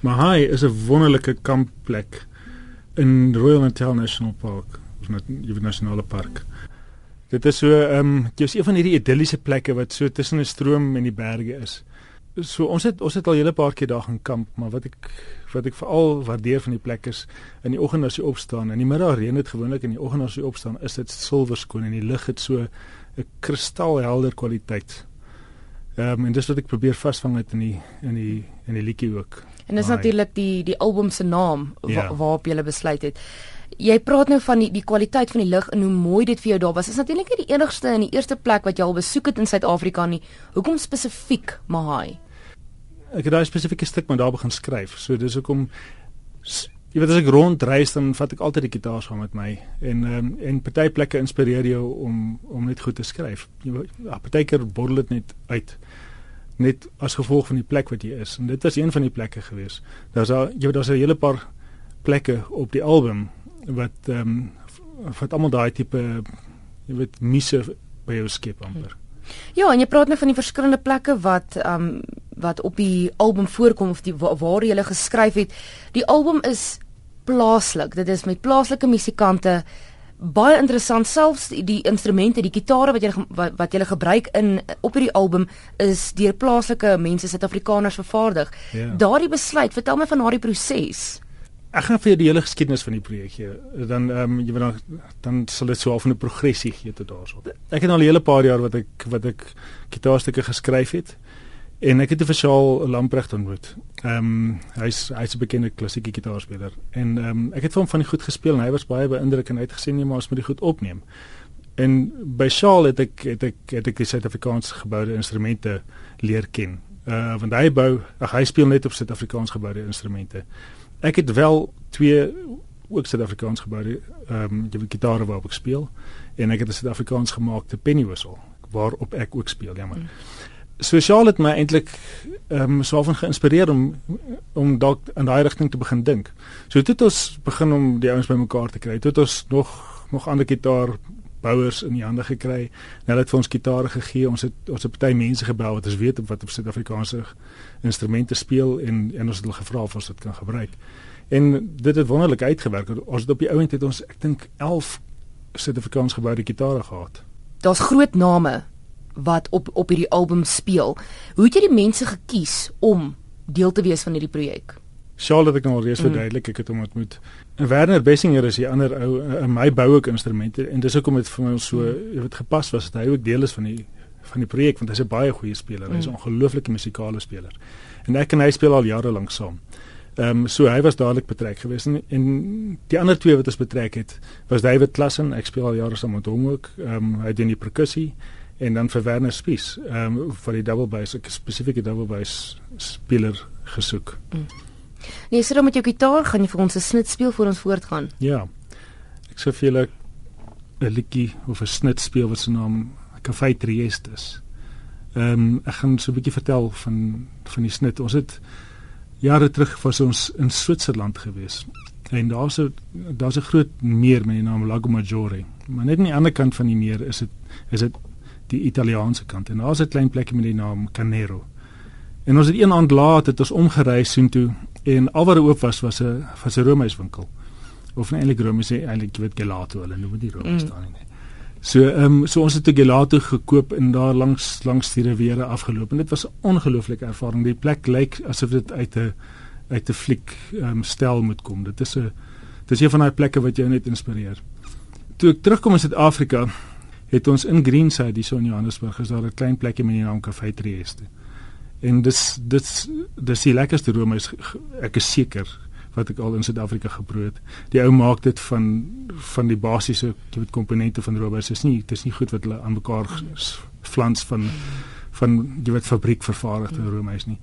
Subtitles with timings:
[0.00, 2.26] Mahai is 'n wonderlike kampplek
[2.94, 6.44] in Royal Natal National Park, of net die nasionale park.
[7.28, 10.44] Dit is so ehm um, is een van hierdie idilliese plekke wat so tussen 'n
[10.44, 11.82] stroom en die berge is.
[12.40, 15.10] So ons het ons het al hele paar keer daar gaan kamp, maar wat ek
[15.52, 17.26] wat ek veral waardeer van die plek is
[17.64, 20.22] in die oggend as jy opstaan en die middag reën dit gewoonlik in die oggend
[20.22, 22.68] as jy opstaan is dit silwerskoon en die lug het so
[23.16, 25.07] 'n kristalhelder kwaliteit.
[25.98, 27.76] Ehm um, en dis wat ek probeer vasvang uit in die
[28.06, 28.34] in die
[28.70, 29.40] in die liedjie ook.
[29.66, 32.04] En dis natuurlik die die album se naam wa, ja.
[32.14, 33.18] waarop jy besluit het.
[33.76, 36.50] Jy praat nou van die die kwaliteit van die lig en hoe mooi dit vir
[36.52, 36.88] jou daar was.
[36.88, 39.50] Is natuurlik nie die enigste en die eerste plek wat jy al besoek het in
[39.50, 40.22] Suid-Afrika nie.
[40.54, 42.18] Hoekom spesifiek Mahai?
[43.10, 44.94] Ek het daai spesifieke stuk maar daar begin skryf.
[44.98, 45.66] So dis hoekom
[46.92, 49.50] jy weet as ek rondreis dan vat ek altyd die gitaar saam met my
[49.84, 53.48] en um, en party plekke inspireer jou om om net goed te skryf.
[53.62, 55.76] Jy ja, partykeer borrel dit net uit
[56.58, 58.38] net as gevolg van die plek wat jy is.
[58.40, 59.82] En dit was een van die plekke gewees.
[60.14, 61.46] Daar's daar jy weet daar's 'n hele paar
[62.02, 63.28] plekke op die album
[63.66, 64.50] wat ehm um,
[65.20, 65.98] wat almal daai tipe
[66.86, 67.62] jy weet misse
[68.06, 68.96] by jou skep amper.
[69.54, 72.00] Ja, en jy praat nou van die verskillende plekke wat ehm um,
[72.38, 75.54] wat op die album voorkom of die waar jy gele geskryf het.
[75.92, 76.78] Die album is
[77.24, 77.94] plaaslik.
[77.94, 79.64] Dit is met plaaslike musikante
[80.18, 84.58] baie interessant selfs die, die instrumente, die gitare wat jy wat, wat jy gebruik in
[84.82, 85.46] op hierdie album
[85.82, 88.50] is deur plaaslike mense Suid-Afrikaners vervaardig.
[88.74, 88.90] Ja.
[88.98, 91.20] Daardie besluit, vertel my van daardie proses.
[91.70, 93.50] Ek gaan vir die hele geskiedenis van die projek gee.
[93.88, 97.08] Dan ehm um, jy weet dan dan sal dit so half 'n progressie gee tot
[97.08, 97.42] daarso.
[97.70, 99.52] Ek het al 'n hele paar jaar wat ek wat ek
[99.90, 101.16] gitaarstukke geskryf het.
[101.80, 103.76] En ek het 'n Vershaal Lamprecht ontmoet.
[104.02, 107.88] Ehm um, hy's hy's 'n bekende klassieke gitaarspeler en ehm um, ek het vir hom
[107.88, 110.16] van die goed gespeel en hy was baie beïndruk en hy het gesê nee maar
[110.16, 111.02] ons moet dit goed opneem.
[111.74, 115.82] En by Shaal het ek het ek het ek die Suid-Afrikaanse geboude instrumente
[116.16, 116.80] leer ken.
[117.06, 120.44] Uh want hy bou, ag hy speel net op Suid-Afrikaans geboude instrumente.
[121.00, 122.34] Ek het wel twee
[122.88, 125.88] ook Suid-Afrikaans geboude ehm um, die gitare waarop ek speel
[126.36, 128.36] en ek het 'n Suid-Afrikaans gemaakte penny whistle
[128.70, 129.98] waarop ek ook speel, jammer.
[129.98, 130.08] Mm
[130.78, 131.90] sosiaal het my eintlik
[132.48, 133.96] ehm um, so van geïnspireer om
[134.52, 136.32] om dalk in daai rigting te begin dink.
[136.68, 138.98] So toe het ons begin om die ouens bymekaar te kry.
[138.98, 139.68] Toe het ons nog
[140.10, 140.88] nog ander gitaar
[141.40, 142.70] bouers in die hande gekry.
[143.04, 144.28] Hulle het vir ons gitare gegee.
[144.28, 147.22] Ons het ons het baie mense gebel wat ons weet wat op Suid-Afrikaanse
[147.86, 150.74] instrumente speel en en ons het hulle gevra of ons dit kan gebruik.
[151.28, 152.88] En dit het wonderlik uitgewerk.
[153.06, 155.00] Ons het op die ouend het ons ek dink 11
[155.54, 157.22] Suid-Afrikaans geboude gitare gehad.
[157.60, 158.64] Daar's groot name
[159.14, 160.96] wat op op hierdie album speel.
[161.34, 163.16] Hoe het jy die mense gekies om
[163.46, 164.78] deel te wees van hierdie projek?
[165.18, 166.06] Charlotte het ek nou reeds mm.
[166.06, 167.18] verduidelik, ek het hom ontmoet.
[167.58, 171.18] En Werner Bessinger is die ander ou in my bou ook instrumente en dis hoekom
[171.18, 172.12] dit vir my so, mm.
[172.14, 173.80] jy weet, gepas was dat hy ook deel is van die
[174.28, 175.90] van die projek want hy's 'n baie goeie speler.
[175.90, 176.16] Hy's 'n mm.
[176.20, 177.52] ongelooflike musikale speler.
[178.06, 179.58] En ek en hy speel al jare lank saam.
[180.18, 183.56] Ehm um, so hy was dadelik betrek geweest en, en die ander twee wat ons
[183.56, 184.18] betrek het
[184.48, 186.70] was David Klassen, ek speel al jare saam met hom ook.
[186.78, 188.14] Ehm um, hy doen die perkussie
[188.58, 192.60] en dan vir Werner Spies ehm um, vir die double bass ek spesifieke double bass
[192.76, 194.18] speler gesoek.
[194.34, 194.67] Mm.
[195.30, 197.58] Nee, sit dan met jou gitaar gaan jy vir ons 'n snit speel voor ons
[197.58, 198.10] voortgaan.
[198.18, 198.48] Ja.
[199.30, 199.88] Ek sou vir julle
[200.80, 202.92] 'n liedjie of 'n snit speel wat se naam
[203.22, 204.42] Café Trieste is.
[205.14, 208.00] Ehm um, ek gaan so 'n bietjie vertel van van die snit.
[208.00, 208.40] Ons het
[209.18, 211.66] jare terug was ons in Switserland gewees.
[212.10, 212.74] En daar's 'n
[213.16, 215.44] daar's 'n groot meer met die naam Lago Maggiore.
[215.66, 217.28] Maar net aan die ander kant van die meer is dit
[217.70, 217.96] is dit
[218.46, 221.46] die Italiaanse kant en daar's 'n klein plekkie met die naam Canero.
[222.28, 224.50] En ons het een aand laat het ons omgereis soontoe
[224.82, 227.28] en al wat er oop was was 'n was 'n roomhuiswinkel.
[227.94, 230.58] Of nie eintlik room is eintlik jy weet gelato hulle noem dit room mm.
[230.58, 231.06] staan nie.
[231.60, 235.44] So ehm um, so ons het 'n gelato gekoop en daar langs langs die riviere
[235.44, 237.44] afgeloop en dit was 'n ongelooflike ervaring.
[237.44, 239.12] Die plek lyk asof dit uit 'n
[239.68, 241.64] uit 'n fliek ehm um, stel moet kom.
[241.64, 242.12] Dit is 'n
[242.66, 244.42] dis een van daai plekke wat jou net inspireer.
[245.16, 246.46] Toe ek terugkom in Suid-Afrika,
[247.06, 250.04] het ons in Greenside hier so in Johannesburg is daar 'n klein plekkie met die
[250.04, 251.02] naam Café Trieste.
[251.80, 254.30] En dis dis dis die lekkerste room is
[254.82, 255.46] ek is seker
[255.94, 257.38] wat ek al in Suid-Afrika geproe het.
[257.74, 258.68] Die ou maak dit van
[259.34, 260.14] van die basiese
[260.50, 261.34] komponente van room.
[261.38, 263.10] Dit is nie dit is nie goed wat hulle aan mekaar
[263.82, 264.48] flans van
[265.18, 267.38] van jy weet fabriek vervaardigde room is nie.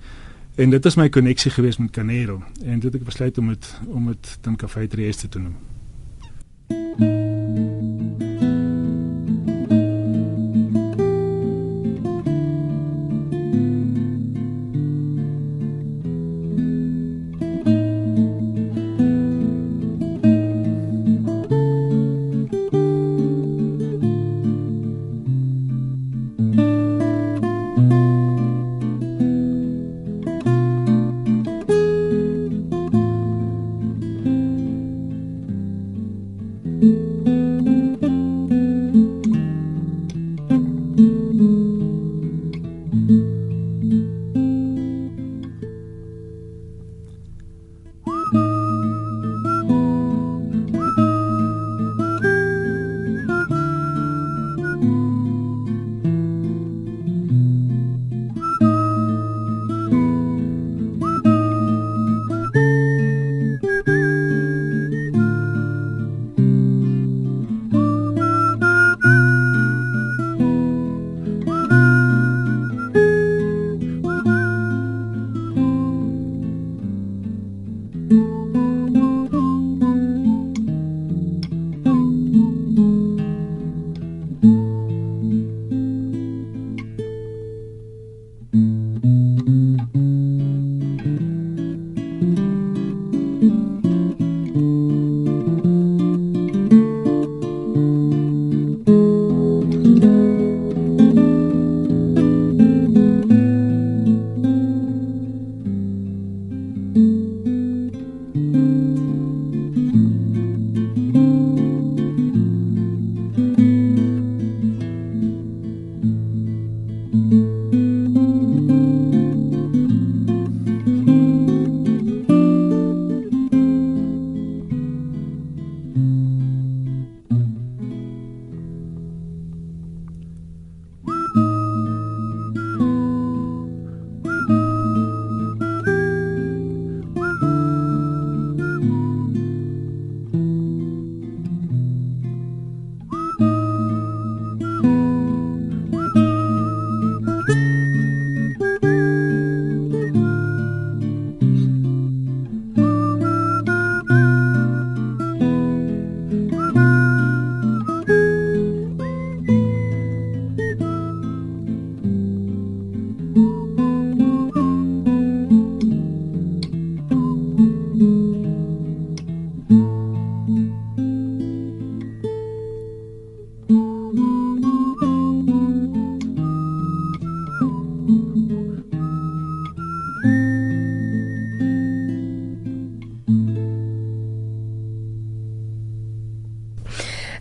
[0.56, 3.72] En dit is my koneksie geweest met Canero en dit het ek besluit om dit
[3.86, 7.25] om dit dan Café Trieste te noem.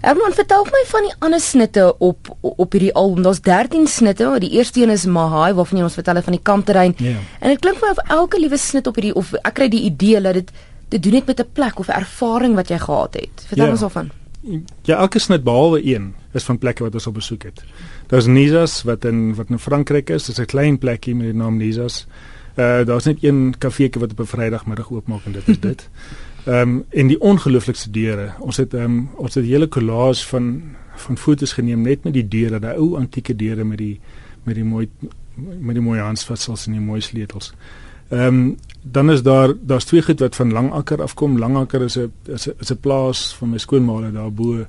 [0.06, 3.24] Erman, vertel my van die ander snitte op op hierdie album.
[3.26, 4.28] Daar's 13 snitte.
[4.40, 6.94] Die eerste een is Mahai waarvan jy ons vertel het van die kampterrein.
[7.02, 7.16] Ja.
[7.40, 9.82] En dit klink vir my of elke liewe snit op hierdie of ek kry die
[9.90, 10.52] idee dat dit
[10.94, 13.46] te doen het met 'n plek of 'n ervaring wat jy gehad het.
[13.48, 13.72] Vertel Ja.
[13.72, 14.12] ons daarvan.
[14.84, 17.64] Ja, elke snit behalwe een is van plekke wat ons op besoek het.
[18.08, 20.26] Daar's Nizas wat in wat in Frankryk is.
[20.26, 22.06] Dit is 'n klein plekkie met die naam Nizas.
[22.56, 25.90] Uh daar's net een kafeetjie wat op 'n Vrydagmiddag oopmaak en dit is dit.
[26.46, 28.32] Ehm um, en die ongelooflikste deure.
[28.40, 30.62] Ons het ehm um, ons het 'n hele collage van
[30.96, 34.00] van foto's geneem net met die deure, daai ou antieke deure met die
[34.44, 34.90] met die mooi
[35.60, 37.54] met die mooi handvatsels en die mooi sleutels.
[38.10, 41.38] Ehm um, dan is daar daar's twee goed wat van Langakker afkom.
[41.38, 44.66] Langakker is 'n is 'n is 'n plaas van my skoonmaale daarbo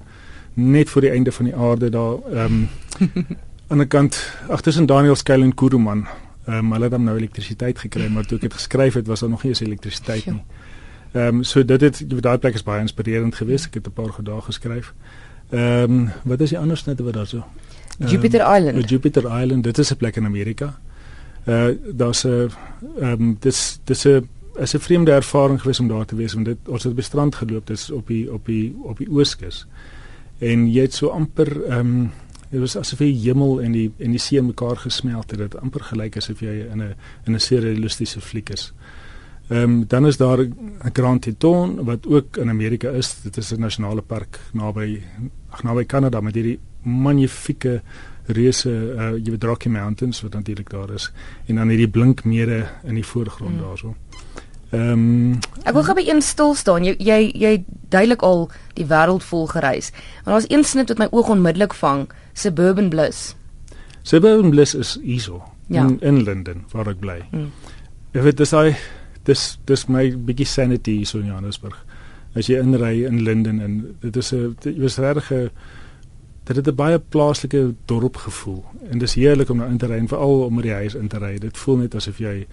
[0.55, 2.69] net voor die einde van die aarde daar ehm um,
[3.69, 6.07] aan die kant ag tussen Daniel Skuil en Kuruman.
[6.47, 9.21] Ehm um, hulle het dan nou elektrisiteit gekry, maar toe ek dit geskryf het was
[9.21, 10.43] daar nog nie eens elektrisiteit nie.
[11.13, 13.67] Ehm um, so dit het daai plek is baie inspirerend geweest.
[13.67, 14.93] Ek het 'n paar gedae geskryf.
[15.51, 17.45] Ehm um, wat is die ander snitte wat daar so?
[17.99, 18.89] Ehm, Jupiter Island.
[18.89, 20.79] Jupiter Island, dit is 'n plek in Amerika.
[21.45, 22.51] Uh daar's 'n
[23.01, 26.45] ehm um, dis dis 'n is 'n vreemde ervaring geweest om daar te wees want
[26.45, 29.67] dit ons het op die strand geloop dis op die op die op die ooskus.
[30.39, 32.11] En jy het so amper ehm um,
[32.51, 35.39] dit was asof die hemel en die en die see mekaar gesmelt het.
[35.39, 36.95] Dit amper gelyk asof jy in 'n
[37.25, 38.73] in 'n surrealistiese fliek is.
[38.73, 38.97] Ehm
[39.49, 43.21] um, dan is daar 'n Grand Teton wat ook in Amerika is.
[43.23, 45.03] Dit is 'n nasionale park naby
[45.51, 47.83] ag naby Kanada met hierdie magnifieke
[48.27, 51.13] reuse uh, jy weet Rocky Mountains wat natuurlik daar is
[51.47, 53.61] en dan hierdie blink mere in die voorgrond Mm.
[53.61, 53.95] daarso.
[54.71, 56.85] Ehm um, Ek wil gou by een stil staan.
[56.85, 59.93] Jy jy jy duidelik al die wêreld vol gereis.
[60.25, 63.37] Maar daar's een snit wat my oog onmiddellik vang, Suburban Bliss.
[64.03, 65.83] Suburban Bliss is hierso Ja.
[65.87, 67.23] in in Londen waar ek bly.
[67.31, 67.51] Mm.
[68.13, 68.75] Weet dis hy
[69.27, 71.77] dis dis my bietjie sanity hier so in Johannesburg.
[72.37, 75.51] As jy inry in Londen en dit is 'n jy was regtig 'n
[76.47, 79.99] dit het 'n baie plaaslike dorp gevoel en dis heerlik om daar in te ry
[79.99, 81.39] en veral om by die huis in te ry.
[81.39, 82.47] Dit voel net asof jy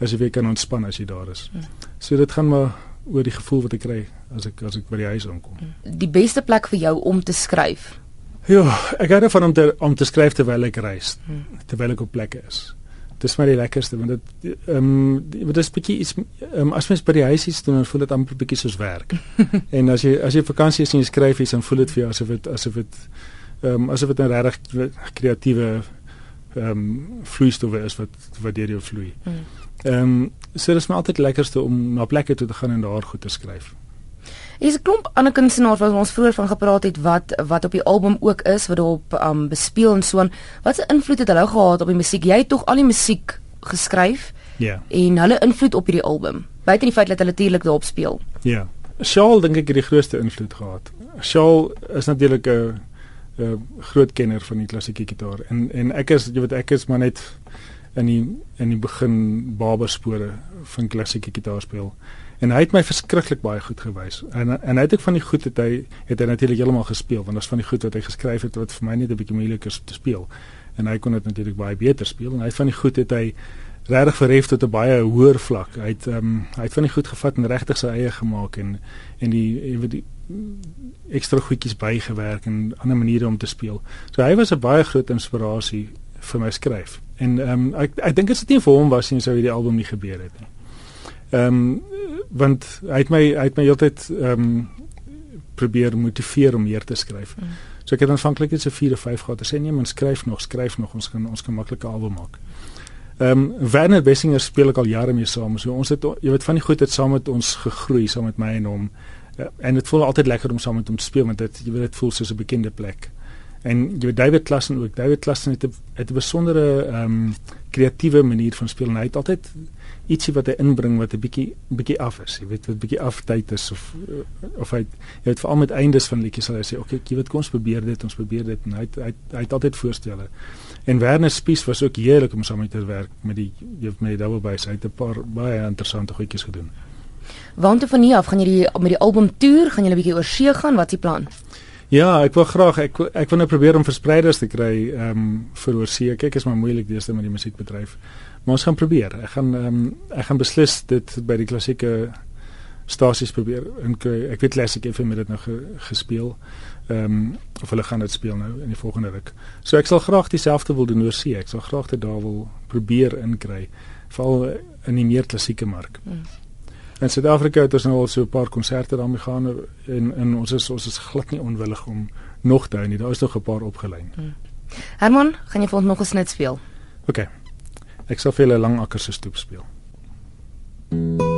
[0.00, 1.50] asof jy kan ontspan as jy daar is.
[1.52, 1.60] Mm.
[1.98, 2.72] So dit gaan maar
[3.06, 5.56] oor die gevoel wat ek kry as ek as ek by die huis aankom.
[5.84, 8.00] Die beste plek vir jou om te skryf.
[8.48, 8.64] Ja,
[8.98, 11.44] ek hou daarvan om te om te skryf terwyl ek reis, Hmm.
[11.66, 12.74] terwyl ek op plekke is.
[13.20, 16.88] Dis my die lekkerste want dit ehm um, dit is bietjie iets ehm um, as
[16.88, 19.14] mens by die huis is dan voel dit amper bietjie soos werk.
[19.78, 22.02] en as jy as jy vakansie is en jy skryf iets dan voel dit vir
[22.02, 23.00] jou asof dit asof dit
[23.62, 25.70] ehm um, asof dit 'n regtig kreatiewe
[26.54, 29.12] ehm um, vloeistowwe is wat wat deur jou vloei.
[29.24, 29.44] Mm.
[29.82, 33.02] Ehm um, so dis my altyd lekkerste om na plekke toe te gaan en daar
[33.02, 33.74] goed te skryf.
[34.60, 37.82] Hier's 'n klomp ander kunstenaars wat ons vroeër van gepraat het wat wat op die
[37.82, 40.32] album ook is wat daarop um bespeel en so aan.
[40.62, 42.24] Wat se invloed het hulle gehad op die musiek?
[42.24, 44.82] Jy het tog al die musiek geskryf Ja.
[44.88, 46.46] en hulle invloed op hierdie album.
[46.64, 48.20] Buite die feit dat hulle natuurlik daarop speel.
[48.42, 48.68] Ja.
[49.02, 50.90] Shaal dink ek het die grootste invloed gehad.
[51.20, 52.80] Shaal is natuurlik 'n
[53.38, 56.86] 'n groot kenner van die klassieke gitaar en en ek is jy weet ek is
[56.86, 57.20] maar net
[57.96, 60.30] in die in die begin baberspore
[60.62, 61.94] van klassieke gitaarspel.
[62.40, 64.22] En hy het my verskriklik baie goed gewys.
[64.32, 67.24] En en hy het ook van die goed het hy het hy natuurlik heeltemal gespeel
[67.24, 69.16] want dit was van die goed wat hy geskryf het wat vir my net 'n
[69.16, 70.28] bietjie moeilik is om te speel.
[70.76, 73.34] En hy kon dit natuurlik baie beter speel en hy van die goed het hy
[73.90, 75.68] regtig verhef tot 'n baie hoër vlak.
[75.76, 78.56] Hy het ehm um, hy het van die goed gevat en regtig sy eie gemaak
[78.56, 78.80] en
[79.18, 80.04] en die weet die
[81.08, 83.82] ekstra goedjies bygewerk en ander maniere om te speel.
[84.10, 85.88] So hy was 'n baie groot inspirasie
[86.20, 87.00] vir my skryf.
[87.16, 89.74] En ehm um, ek ek dink dit nie vir hom was nie sou hierdie album
[89.74, 90.48] nie gebeur het nie.
[91.30, 91.82] Ehm um,
[92.30, 94.68] want hy het my hy het my heeltyd ehm um,
[95.60, 97.34] probeer motiveer om meer te skryf.
[97.36, 97.48] Mm.
[97.84, 99.42] So ek het aanvanklik net so 4 of 5 gehad.
[99.44, 102.38] Ek sê nee, man skryf nog, skryf nog, ons kan ons kan maklike album maak.
[103.20, 105.58] Ehm um, Werner Bessinger speel ek al jare mee saam.
[105.58, 108.38] So ons het jy weet van die goed het saam met ons gegroei saam met
[108.38, 108.90] my en hom.
[109.36, 111.72] Uh, en dit voel altyd lekker om saam met hom te speel want dit jy
[111.72, 113.10] weet dit voel soos 'n bekende plek.
[113.62, 114.96] En David Klassen ook.
[114.96, 117.34] David Klassen het 'n het 'n besondere ehm um,
[117.70, 118.94] kreatiewe manier van speel.
[118.94, 119.52] Hy het altyd
[120.06, 122.38] ietsie wat hy inbring wat 'n bietjie bietjie af is.
[122.40, 123.94] Jy weet wat bietjie aftyd is of
[124.56, 124.86] of hy jy
[125.22, 127.50] weet veral met eindes van liedjies sal hy sê, "Oké, okay, jy weet kom ons
[127.50, 130.28] probeer dit, ons probeer dit." En hy het, hy het, hy het altyd voorstelle.
[130.84, 133.52] En Werner Spies was ook heerlik om saam met te werk met die
[133.98, 134.64] met die double bass.
[134.64, 136.70] Hy het 'n paar baie interessante goedjies gedoen.
[137.54, 140.24] Waantoe van hier af gaan jy met die album toer, gaan jy 'n bietjie oor
[140.24, 140.74] see gaan?
[140.74, 141.28] Wat is die plan?
[141.90, 145.30] Ja, ek wil graag ek ek wil nou probeer om verspreiders te kry ehm um,
[145.58, 146.14] vir oor see.
[146.16, 147.96] Kyk, is maar moeilik deesdae met die musiekbedryf.
[148.44, 149.16] Maar ons gaan probeer.
[149.26, 149.80] Ek gaan ehm um,
[150.14, 151.90] ek gaan beslis dit by die klassieke
[152.90, 154.28] stasies probeer inkry.
[154.30, 155.56] Ek weet Classic FM het dit nou ge,
[155.90, 156.36] gespeel.
[156.86, 157.24] Ehm um,
[157.62, 159.34] of hulle gaan dit speel nou in die volgende ruk.
[159.62, 161.34] So ek sal graag dieselfde wil doen oor see.
[161.38, 163.66] Ek sal graag dit daar wil probeer inkry,
[164.14, 164.46] veral
[164.86, 165.98] in die meer klassieke mark.
[166.04, 166.22] Mm.
[167.00, 169.46] In Suid-Afrika het ons nou al so 'n paar konserte daarmee gaan
[169.86, 172.08] en en ons is ons is glad nie onwillig om
[172.40, 172.98] nog te hou nie.
[172.98, 174.12] Daar is nog 'n paar opgelyn.
[174.16, 174.34] Mm.
[174.98, 176.58] Herman, gaan jy vir ons nog 'n snit speel?
[177.06, 177.28] OK.
[178.06, 179.64] Ek sal vir julle lang akkers se stoep speel.
[180.90, 181.29] Mm.